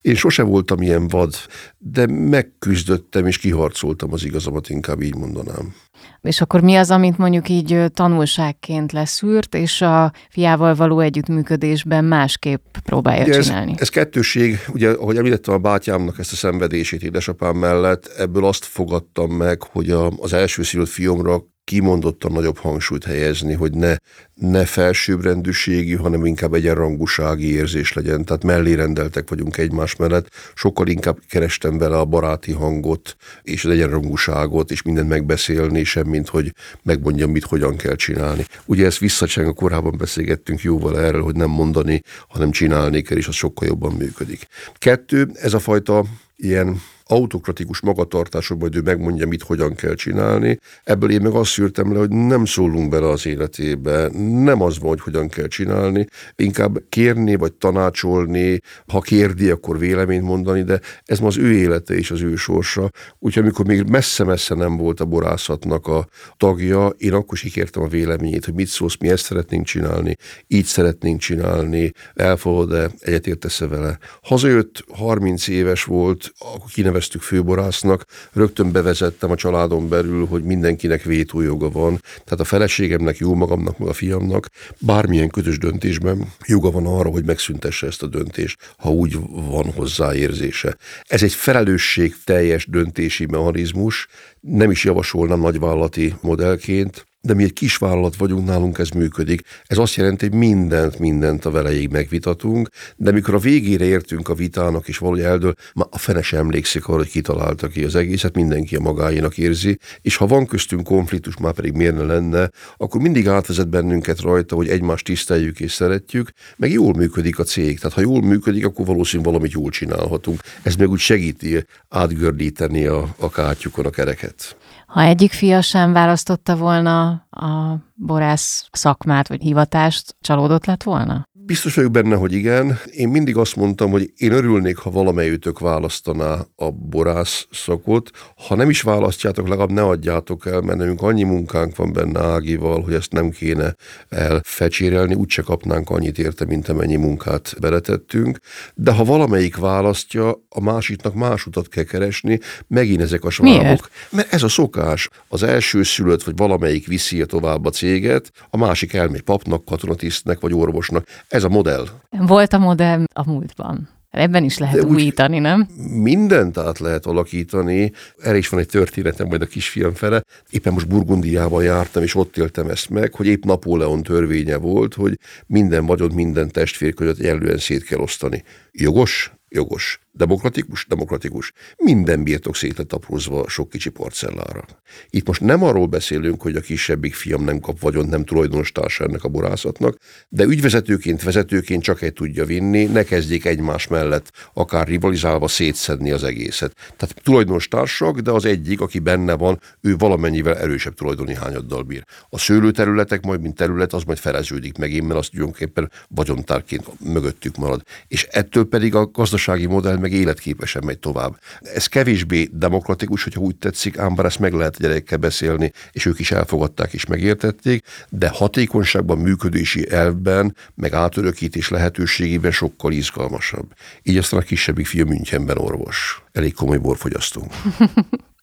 [0.00, 1.34] én sose voltam ilyen vad,
[1.78, 5.74] de megküzdöttem és kiharcoltam az igazamat, inkább így mondanám.
[6.20, 12.76] És akkor mi az, amit mondjuk így tanulságként leszűrt, és a fiával való együttműködésben másképp
[12.84, 13.72] próbálja ugye csinálni?
[13.72, 18.64] Ez, ez kettőség, ugye, ahogy említettem a bátyámnak ezt a szenvedését édesapám mellett, ebből azt
[18.64, 23.96] fogadtam meg, hogy a, az első szülött fiomra kimondottan nagyobb hangsúlyt helyezni, hogy ne,
[24.34, 28.24] ne felsőbbrendűségi, hanem inkább egyenrangúsági érzés legyen.
[28.24, 30.30] Tehát mellé rendeltek vagyunk egymás mellett.
[30.54, 36.52] Sokkal inkább kerestem vele a baráti hangot és az egyenrangúságot, és mindent megbeszélni, semmint, hogy
[36.82, 38.46] megmondjam, mit hogyan kell csinálni.
[38.64, 43.34] Ugye ezt visszacseng, korábban beszélgettünk jóval erről, hogy nem mondani, hanem csinálni kell, és az
[43.34, 44.46] sokkal jobban működik.
[44.78, 46.04] Kettő, ez a fajta
[46.36, 50.58] ilyen autokratikus magatartásokban, hogy ő megmondja, mit hogyan kell csinálni.
[50.84, 54.88] Ebből én meg azt szűrtem le, hogy nem szólunk bele az életébe, nem az van,
[54.88, 61.18] hogy hogyan kell csinálni, inkább kérni vagy tanácsolni, ha kérdi, akkor véleményt mondani, de ez
[61.18, 62.90] ma az ő élete és az ő sorsa.
[63.18, 67.88] Úgyhogy amikor még messze-messze nem volt a borászatnak a tagja, én akkor is kértem a
[67.88, 70.16] véleményét, hogy mit szólsz, mi ezt szeretnénk csinálni,
[70.46, 73.98] így szeretnénk csinálni, elfogad-e, egyetértesz-e vele.
[74.22, 81.70] Hazajött, 30 éves volt, akkor kineveztük főborásznak, rögtön bevezettem a családon belül, hogy mindenkinek vétójoga
[81.70, 87.10] van, tehát a feleségemnek, jó magamnak, meg a fiamnak bármilyen közös döntésben joga van arra,
[87.10, 90.76] hogy megszüntesse ezt a döntést, ha úgy van hozzáérzése.
[91.06, 94.08] Ez egy felelősség teljes döntési mechanizmus,
[94.40, 99.40] nem is javasolnám nagyvállalati modellként, de mi egy kis vállalat vagyunk, nálunk ez működik.
[99.66, 104.34] Ez azt jelenti, hogy mindent, mindent a velejéig megvitatunk, de mikor a végére értünk a
[104.34, 108.34] vitának, és valahogy eldől, már a fene sem emlékszik arra, hogy kitalálta ki az egészet,
[108.34, 113.00] mindenki a magáénak érzi, és ha van köztünk konfliktus, már pedig miért ne lenne, akkor
[113.00, 117.78] mindig átvezet bennünket rajta, hogy egymást tiszteljük és szeretjük, meg jól működik a cég.
[117.78, 120.40] Tehát ha jól működik, akkor valószínűleg valamit jól csinálhatunk.
[120.62, 124.56] Ez meg úgy segíti átgördíteni a, a kátyukon a kereket.
[124.86, 131.24] Ha egyik fia sem választotta volna a borász szakmát vagy hivatást, csalódott lett volna?
[131.46, 132.78] Biztos vagyok benne, hogy igen.
[132.90, 138.10] Én mindig azt mondtam, hogy én örülnék, ha valamelyütök választaná a borász szakot.
[138.46, 142.82] Ha nem is választjátok, legalább ne adjátok el, mert nekünk annyi munkánk van benne Ágival,
[142.82, 143.74] hogy ezt nem kéne
[144.08, 148.38] elfecsérelni, úgyse kapnánk annyit érte, mint amennyi munkát beletettünk.
[148.74, 153.62] De ha valamelyik választja, a másiknak más utat kell keresni, megint ezek a svábok.
[153.62, 153.90] Miért?
[154.10, 155.08] Mert ez a szokás.
[155.28, 160.54] Az első szülött, vagy valamelyik viszi tovább a céget, a másik elmegy papnak, katonatisztnek, vagy
[160.54, 161.06] orvosnak.
[161.36, 161.86] Ez a modell.
[162.10, 163.88] Volt a modell a múltban.
[164.10, 165.68] Ebben is lehet De újítani, nem?
[165.90, 167.92] Mindent át lehet alakítani.
[168.18, 170.22] Erre is van egy történetem majd a kisfiam fele.
[170.50, 175.18] Éppen most Burgundiában jártam, és ott éltem ezt meg, hogy épp Napóleon törvénye volt, hogy
[175.46, 178.42] minden vagyon, minden testvér között egyenlően szét kell osztani.
[178.72, 179.32] Jogos?
[179.48, 180.00] Jogos.
[180.16, 180.86] Demokratikus?
[180.88, 181.52] Demokratikus.
[181.76, 184.64] Minden birtok szét lett aprózva sok kicsi parcellára.
[185.10, 189.04] Itt most nem arról beszélünk, hogy a kisebbik fiam nem kap vagyon, nem tulajdonos társa
[189.04, 189.96] ennek a borászatnak,
[190.28, 196.24] de ügyvezetőként, vezetőként csak egy tudja vinni, ne kezdjék egymás mellett akár rivalizálva szétszedni az
[196.24, 196.74] egészet.
[196.96, 202.04] Tehát tulajdonos társak, de az egyik, aki benne van, ő valamennyivel erősebb tulajdoni hányaddal bír.
[202.28, 207.82] A szőlőterületek majd, mint terület, az majd feleződik meg, mert azt tulajdonképpen vagyontárként mögöttük marad.
[208.08, 211.40] És ettől pedig a gazdasági modell meg életképesen megy tovább.
[211.60, 216.18] Ez kevésbé demokratikus, hogyha úgy tetszik, ám bár ezt meg lehet gyerekekkel beszélni, és ők
[216.18, 223.72] is elfogadták és megértették, de hatékonyságban, működési elvben, meg átörökítés lehetőségében sokkal izgalmasabb.
[224.02, 226.22] Így aztán a kisebbik fiú Münchenben orvos.
[226.32, 227.46] Elég komoly borfogyasztó.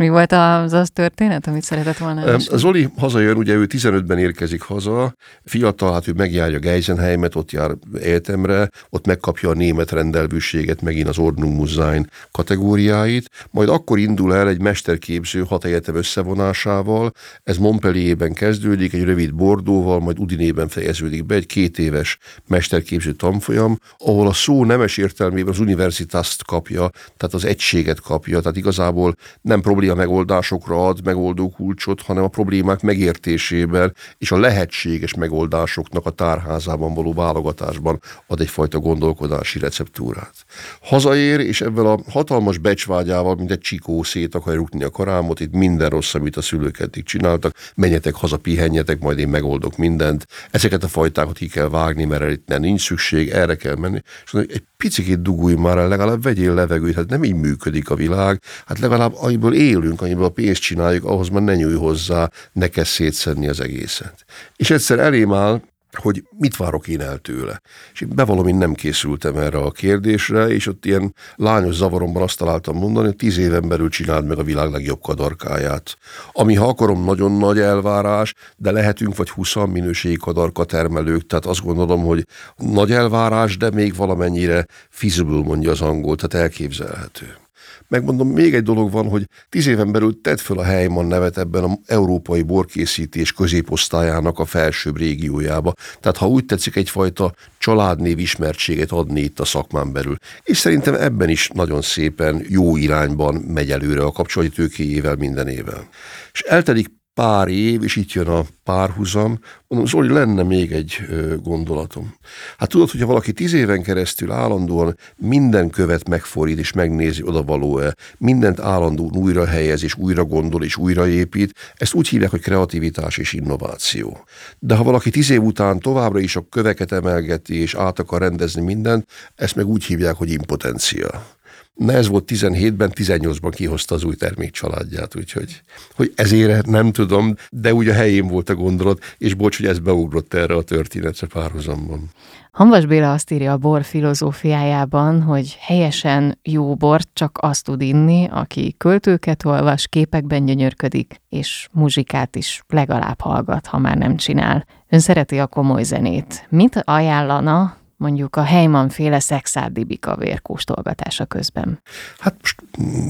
[0.00, 2.58] mi volt az az történet, amit szeretett volna esni?
[2.58, 8.68] Zoli hazajön, ugye ő 15-ben érkezik haza, fiatal, hát ő megjárja Geisenheimet, ott jár egyetemre,
[8.90, 14.60] ott megkapja a német rendelvűséget, megint az Ordnung Musein kategóriáit, majd akkor indul el egy
[14.60, 21.46] mesterképző hat egyetem összevonásával, ez Montpellierben kezdődik, egy rövid Bordóval, majd Udinében fejeződik be, egy
[21.46, 28.00] két éves mesterképző tanfolyam, ahol a szó nemes értelmében az universitást kapja, tehát az egységet
[28.00, 34.30] kapja, tehát igazából nem probléma a megoldásokra ad megoldó kulcsot, hanem a problémák megértésében és
[34.30, 40.34] a lehetséges megoldásoknak a tárházában való válogatásban ad egyfajta gondolkodási receptúrát.
[40.82, 45.52] Hazaér, és ebben a hatalmas becsvágyával, mint egy csikó szét akar rúgni a karámot, itt
[45.52, 50.26] minden rossz, amit a szülők eddig csináltak, menjetek haza, pihenjetek, majd én megoldok mindent.
[50.50, 54.00] Ezeket a fajtákat ki kell vágni, mert itt nem nincs szükség, erre kell menni.
[54.24, 58.42] És egy picit dugulj már el, legalább vegyél levegőt, hát nem így működik a világ,
[58.66, 62.90] hát legalább amiből élünk, amiből a pénzt csináljuk, ahhoz már ne nyújj hozzá, ne kezd
[62.90, 64.24] szétszedni az egészet.
[64.56, 65.60] És egyszer elém áll
[65.92, 67.60] hogy mit várok én el tőle.
[67.92, 72.38] És én bevallom, én nem készültem erre a kérdésre, és ott ilyen lányos zavaromban azt
[72.38, 75.96] találtam mondani, hogy tíz éven belül csináld meg a világ legjobb kadarkáját.
[76.32, 81.64] Ami, ha akarom, nagyon nagy elvárás, de lehetünk vagy 20 minőségi kadarka termelők, tehát azt
[81.64, 87.39] gondolom, hogy nagy elvárás, de még valamennyire feasible, mondja az angol, tehát elképzelhető.
[87.88, 91.64] Megmondom, még egy dolog van, hogy tíz éven belül tedd föl a Heimann nevet ebben
[91.64, 95.74] az európai borkészítés középosztályának a felsőbb régiójába.
[96.00, 100.16] Tehát ha úgy tetszik, egyfajta családnév ismertséget adni itt a szakmán belül.
[100.42, 105.88] És szerintem ebben is nagyon szépen jó irányban megy előre a kapcsolati minden évvel.
[106.32, 110.98] És eltelik pár év, és itt jön a párhuzam, mondom, Zoli, lenne még egy
[111.42, 112.14] gondolatom.
[112.58, 117.94] Hát tudod, hogyha valaki tíz éven keresztül állandóan minden követ megfordít és megnézi, oda való-e,
[118.18, 123.32] mindent állandóan újra helyez és újra gondol és újraépít, ezt úgy hívják, hogy kreativitás és
[123.32, 124.24] innováció.
[124.58, 128.62] De ha valaki tíz év után továbbra is a köveket emelgeti és át akar rendezni
[128.62, 131.38] mindent, ezt meg úgy hívják, hogy impotencia.
[131.80, 135.62] Na ez volt 17-ben, 18-ban kihozta az új termék családját, úgyhogy
[135.94, 139.78] hogy ezért nem tudom, de úgy a helyén volt a gondolat, és bocs, hogy ez
[139.78, 142.10] beugrott erre a történetre párhuzamban.
[142.50, 148.28] Hanvas Béla azt írja a bor filozófiájában, hogy helyesen jó bort csak azt tud inni,
[148.30, 154.66] aki költőket olvas, képekben gyönyörködik, és muzsikát is legalább hallgat, ha már nem csinál.
[154.88, 156.46] Ön szereti a komoly zenét.
[156.48, 161.82] Mit ajánlana mondjuk a Heyman féle szexárdi bikavér kóstolgatása közben?
[162.18, 162.62] Hát most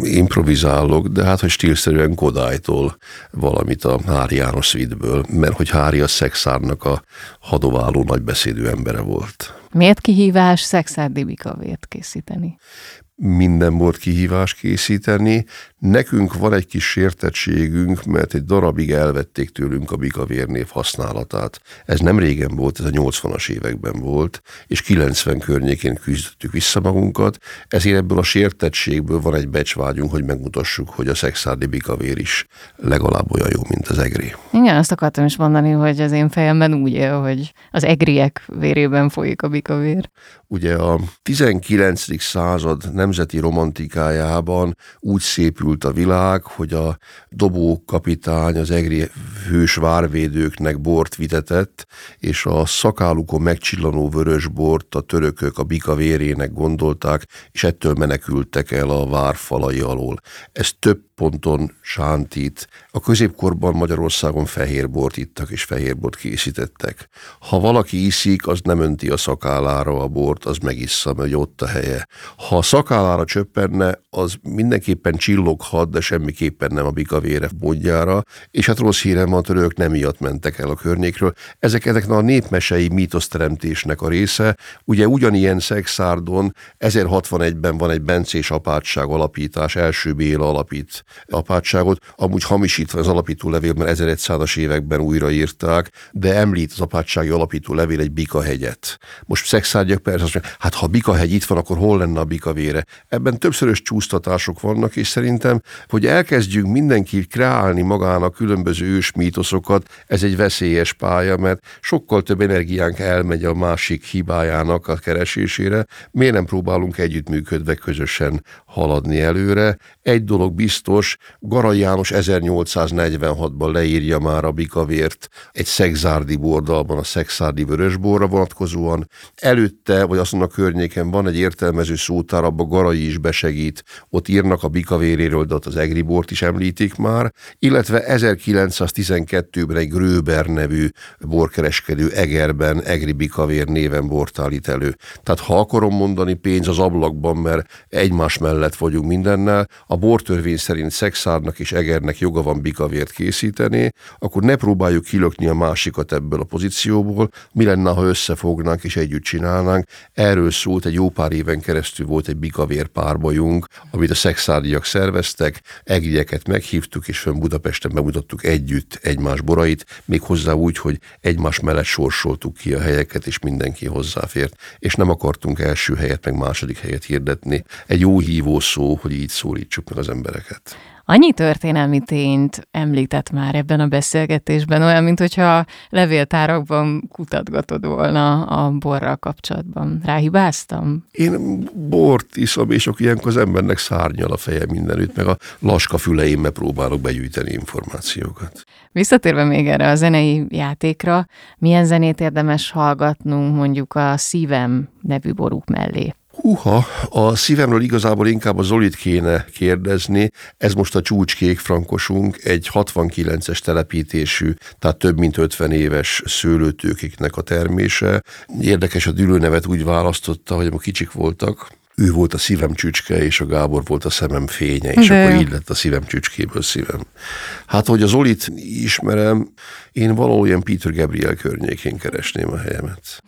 [0.02, 2.96] improvizálok, de hát, hogy stílszerűen Kodálytól
[3.30, 7.02] valamit a Hári János Szvidből, mert hogy Hári a szexárnak a
[7.40, 9.54] hadováló nagybeszédű embere volt.
[9.72, 12.56] Miért kihívás szexárdi bikavért készíteni?
[13.22, 15.44] minden volt kihívás készíteni,
[15.80, 21.60] Nekünk van egy kis sértettségünk, mert egy darabig elvették tőlünk a bikavér név használatát.
[21.84, 27.38] Ez nem régen volt, ez a 80-as években volt, és 90 környékén küzdöttük vissza magunkat,
[27.68, 33.32] ezért ebből a sértettségből van egy becsvágyunk, hogy megmutassuk, hogy a szexárdi bikavér is legalább
[33.32, 34.34] olyan jó, mint az egri.
[34.52, 39.08] Igen, azt akartam is mondani, hogy az én fejemben úgy él, hogy az egriek vérében
[39.08, 40.10] folyik a bikavér.
[40.46, 42.22] Ugye a 19.
[42.22, 45.20] század nemzeti romantikájában úgy
[45.70, 49.08] szépült a világ, hogy a dobó kapitány az egri
[49.48, 51.86] hős várvédőknek bort vitetett,
[52.18, 58.70] és a szakálukon megcsillanó vörös bort a törökök a bika vérének gondolták, és ettől menekültek
[58.70, 60.20] el a várfalai alól.
[60.52, 62.68] Ez több ponton sántít.
[62.90, 67.08] A középkorban Magyarországon fehérbort ittak és fehérbort készítettek.
[67.40, 71.66] Ha valaki iszik, az nem önti a szakállára a bort, az megissza, mert ott a
[71.66, 72.06] helye.
[72.36, 78.78] Ha a szakállára csöppenne, az mindenképpen csilloghat, de semmiképpen nem a bikavére módjára, és hát
[78.78, 81.32] rossz hírem van, törők nem miatt mentek el a környékről.
[81.58, 84.56] Ezek, ezek a népmesei mítoszteremtésnek a része.
[84.84, 92.98] Ugye ugyanilyen Szexárdon 1061-ben van egy bencés apátság alapítás, első Béla alapít apátságot, amúgy hamisítva
[92.98, 98.98] az alapító levél, mert 1100-as években újraírták, de említ az apátsági alapító levél egy bikahegyet.
[99.26, 102.84] Most szexárgyak persze azt mondja, hát ha bikahegy itt van, akkor hol lenne a bikavére?
[103.08, 110.22] Ebben többszörös csúsztatások vannak, és szerintem, hogy elkezdjünk mindenki kreálni magának különböző ős mítoszokat, ez
[110.22, 115.86] egy veszélyes pálya, mert sokkal több energiánk elmegy a másik hibájának a keresésére.
[116.10, 119.76] Miért nem próbálunk együttműködve közösen haladni előre?
[120.02, 120.99] Egy dolog biztos,
[121.38, 129.08] Garai János 1846-ban leírja már a bikavért egy szexárdi bordalban, a szexárdi vörösborra vonatkozóan.
[129.34, 134.62] Előtte, vagy mondja, a környéken van egy értelmező szótár, abban Garai is besegít, ott írnak
[134.62, 140.88] a bikavéréről, de ott az egribort is említik már, illetve 1912-ben egy Gröber nevű
[141.20, 144.96] borkereskedő Egerben egri bikavér néven bort állít elő.
[145.22, 150.89] Tehát ha akarom mondani, pénz az ablakban, mert egymás mellett vagyunk mindennel, a bortörvény szerint
[150.90, 156.44] Szexárnak és Egernek joga van bikavért készíteni, akkor ne próbáljuk kilökni a másikat ebből a
[156.44, 159.84] pozícióból, mi lenne, ha összefognánk és együtt csinálnánk.
[160.12, 165.62] Erről szólt egy jó pár éven keresztül volt egy bikavér párbajunk, amit a szexárdiak szerveztek,
[165.84, 171.84] egrieket meghívtuk, és fönn Budapesten bemutattuk együtt egymás borait, még hozzá úgy, hogy egymás mellett
[171.84, 177.04] sorsoltuk ki a helyeket, és mindenki hozzáfért, és nem akartunk első helyet, meg második helyet
[177.04, 177.64] hirdetni.
[177.86, 180.76] Egy jó hívó szó, hogy így szólítsuk meg az embereket.
[181.10, 188.70] Annyi történelmi tényt említett már ebben a beszélgetésben, olyan, mint hogyha levéltárakban kutatgatod volna a
[188.70, 190.00] borral kapcsolatban.
[190.04, 191.06] Ráhibáztam?
[191.10, 195.98] Én bort iszom, és akkor ilyenkor az embernek szárnyal a feje mindenütt, meg a laska
[195.98, 198.64] füleimmel próbálok begyűjteni információkat.
[198.92, 201.26] Visszatérve még erre a zenei játékra,
[201.58, 206.14] milyen zenét érdemes hallgatnunk mondjuk a Szívem nevű borúk mellé?
[206.40, 210.30] Húha, a szívemről igazából inkább a Zolit kéne kérdezni.
[210.58, 217.42] Ez most a csúcskék frankosunk, egy 69-es telepítésű, tehát több mint 50 éves szőlőtőkiknek a
[217.42, 218.22] termése.
[218.60, 223.40] Érdekes, a dülőnevet úgy választotta, hogy a kicsik voltak, ő volt a szívem csücske, és
[223.40, 225.24] a Gábor volt a szemem fénye, és De.
[225.24, 227.00] akkor így lett a szívem csücskéből szívem.
[227.66, 229.52] Hát, hogy az Olit ismerem,
[229.92, 233.22] én valahol Peter Gabriel környékén keresném a helyemet.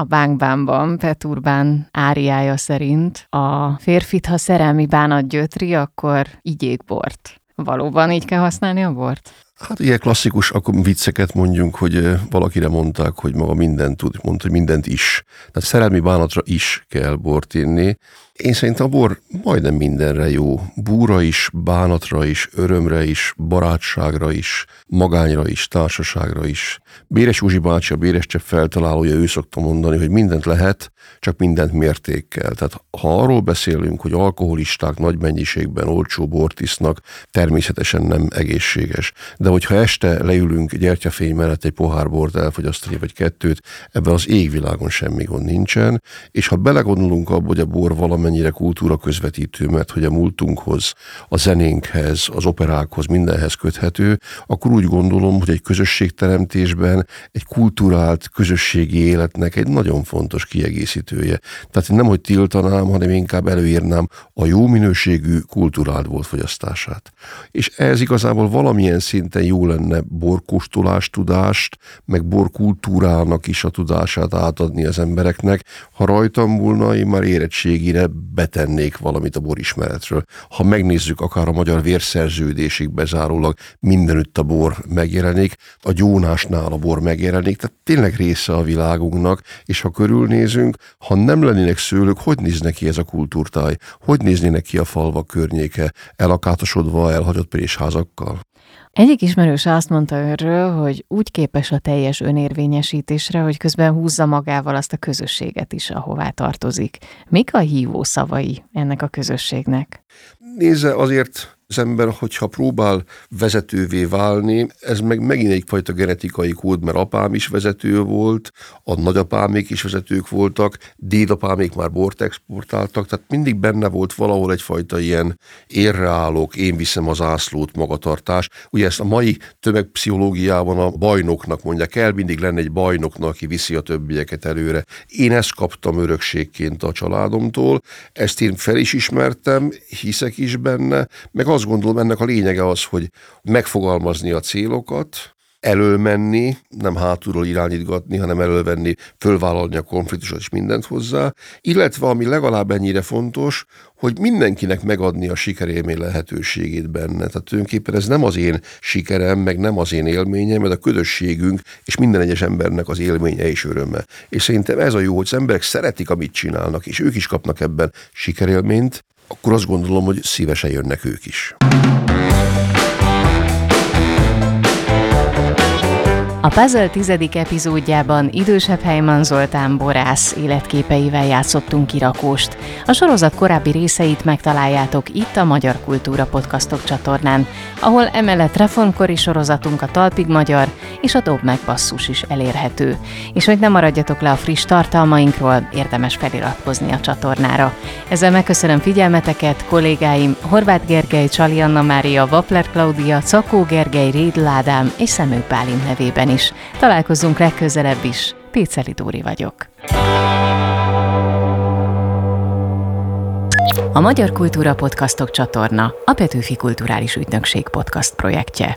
[0.00, 7.40] A bánkbánban Peturbán áriája szerint a férfit, ha szerelmi bánat gyötri, akkor igyék bort.
[7.54, 9.30] Valóban így kell használni a bort?
[9.68, 14.56] Hát ilyen klasszikus, akkor vicceket mondjunk, hogy valakire mondták, hogy maga mindent tud, mondta, hogy
[14.56, 15.22] mindent is.
[15.52, 17.96] Tehát szerelmi bánatra is kell bort inni,
[18.42, 20.60] én szerintem a bor majdnem mindenre jó.
[20.74, 26.78] Búra is, bánatra is, örömre is, barátságra is, magányra is, társaságra is.
[27.06, 31.72] Béres Józsi bácsi, a Béres Csepp feltalálója, ő szokta mondani, hogy mindent lehet, csak mindent
[31.72, 32.50] mértékkel.
[32.50, 37.00] Tehát ha arról beszélünk, hogy alkoholisták nagy mennyiségben olcsó bort isznak,
[37.30, 39.12] természetesen nem egészséges.
[39.36, 44.90] De hogyha este leülünk gyertyafény mellett egy pohár bort elfogyasztani, vagy kettőt, ebben az égvilágon
[44.90, 49.90] semmi gond nincsen, és ha belegondolunk abba, hogy a bor valamennyi mennyire kultúra közvetítő, mert
[49.90, 50.92] hogy a múltunkhoz,
[51.28, 58.98] a zenénkhez, az operákhoz, mindenhez köthető, akkor úgy gondolom, hogy egy közösségteremtésben egy kulturált közösségi
[58.98, 61.38] életnek egy nagyon fontos kiegészítője.
[61.70, 67.12] Tehát nem, hogy tiltanám, hanem inkább előírnám a jó minőségű kulturált fogyasztását.
[67.50, 74.84] És ez igazából valamilyen szinten jó lenne borkóstolás tudást, meg borkultúrának is a tudását átadni
[74.84, 75.64] az embereknek.
[75.92, 80.24] Ha rajtam volna, én már érettségire betennék valamit a borismeretről.
[80.48, 87.00] Ha megnézzük akár a magyar vérszerződésig bezárólag mindenütt a bor megjelenik, a gyónásnál a bor
[87.00, 92.74] megjelenik, tehát tényleg része a világunknak, és ha körülnézünk, ha nem lennének szőlők, hogy néznek
[92.74, 93.76] ki ez a kultúrtáj?
[94.00, 98.40] Hogy néznének ki a falvak környéke, elakátosodva, elhagyott présházakkal?
[98.92, 104.76] Egyik ismerős azt mondta őről, hogy úgy képes a teljes önérvényesítésre, hogy közben húzza magával
[104.76, 106.98] azt a közösséget is, ahová tartozik.
[107.28, 110.04] Mik a hívó szavai ennek a közösségnek?
[110.56, 113.04] Nézze, azért az ember, hogyha próbál
[113.38, 118.52] vezetővé válni, ez meg megint egyfajta genetikai kód, mert apám is vezető volt,
[118.84, 124.98] a nagyapámék is vezetők voltak, dédapámék már bort exportáltak, tehát mindig benne volt valahol egyfajta
[124.98, 128.48] ilyen érreállók, én viszem az ászlót magatartás.
[128.70, 133.74] Ugye ezt a mai tömegpszichológiában a bajnoknak mondják el, mindig lenne egy bajnoknak, aki viszi
[133.74, 134.84] a többieket előre.
[135.06, 137.80] Én ezt kaptam örökségként a családomtól,
[138.12, 142.68] ezt én fel is ismertem, hiszek is benne, meg az azt gondolom, ennek a lényege
[142.68, 143.10] az, hogy
[143.42, 151.32] megfogalmazni a célokat, előmenni, nem hátulról irányítgatni, hanem elővenni, fölvállalni a konfliktusot és mindent hozzá,
[151.60, 153.64] illetve ami legalább ennyire fontos,
[153.96, 157.26] hogy mindenkinek megadni a sikerélmény lehetőségét benne.
[157.26, 161.60] Tehát tulajdonképpen ez nem az én sikerem, meg nem az én élményem, mert a közösségünk
[161.84, 164.04] és minden egyes embernek az élménye és öröme.
[164.28, 167.60] És szerintem ez a jó, hogy az emberek szeretik, amit csinálnak, és ők is kapnak
[167.60, 171.54] ebben sikerélményt, akkor azt gondolom, hogy szívesen jönnek ők is.
[176.42, 182.56] A Puzzle tizedik epizódjában idősebb Helyman Zoltán borász életképeivel játszottunk kirakóst.
[182.86, 187.46] A sorozat korábbi részeit megtaláljátok itt a Magyar Kultúra Podcastok csatornán,
[187.80, 190.68] ahol emellett reformkori sorozatunk a Talpig Magyar
[191.00, 192.96] és a Dob meg Basszus is elérhető.
[193.34, 197.74] És hogy nem maradjatok le a friss tartalmainkról, érdemes feliratkozni a csatornára.
[198.08, 204.92] Ezzel megköszönöm figyelmeteket, kollégáim Horváth Gergely, Csali Anna Mária, Vapler Klaudia, Cakó Gergely, Rédl Ádám
[204.98, 206.52] és Szemő Pálin nevében is.
[206.78, 208.34] Találkozzunk legközelebb is.
[208.50, 209.54] Péceli Dóri vagyok.
[213.92, 218.76] A Magyar Kultúra Podcastok csatorna a Petőfi Kulturális Ügynökség podcast projektje.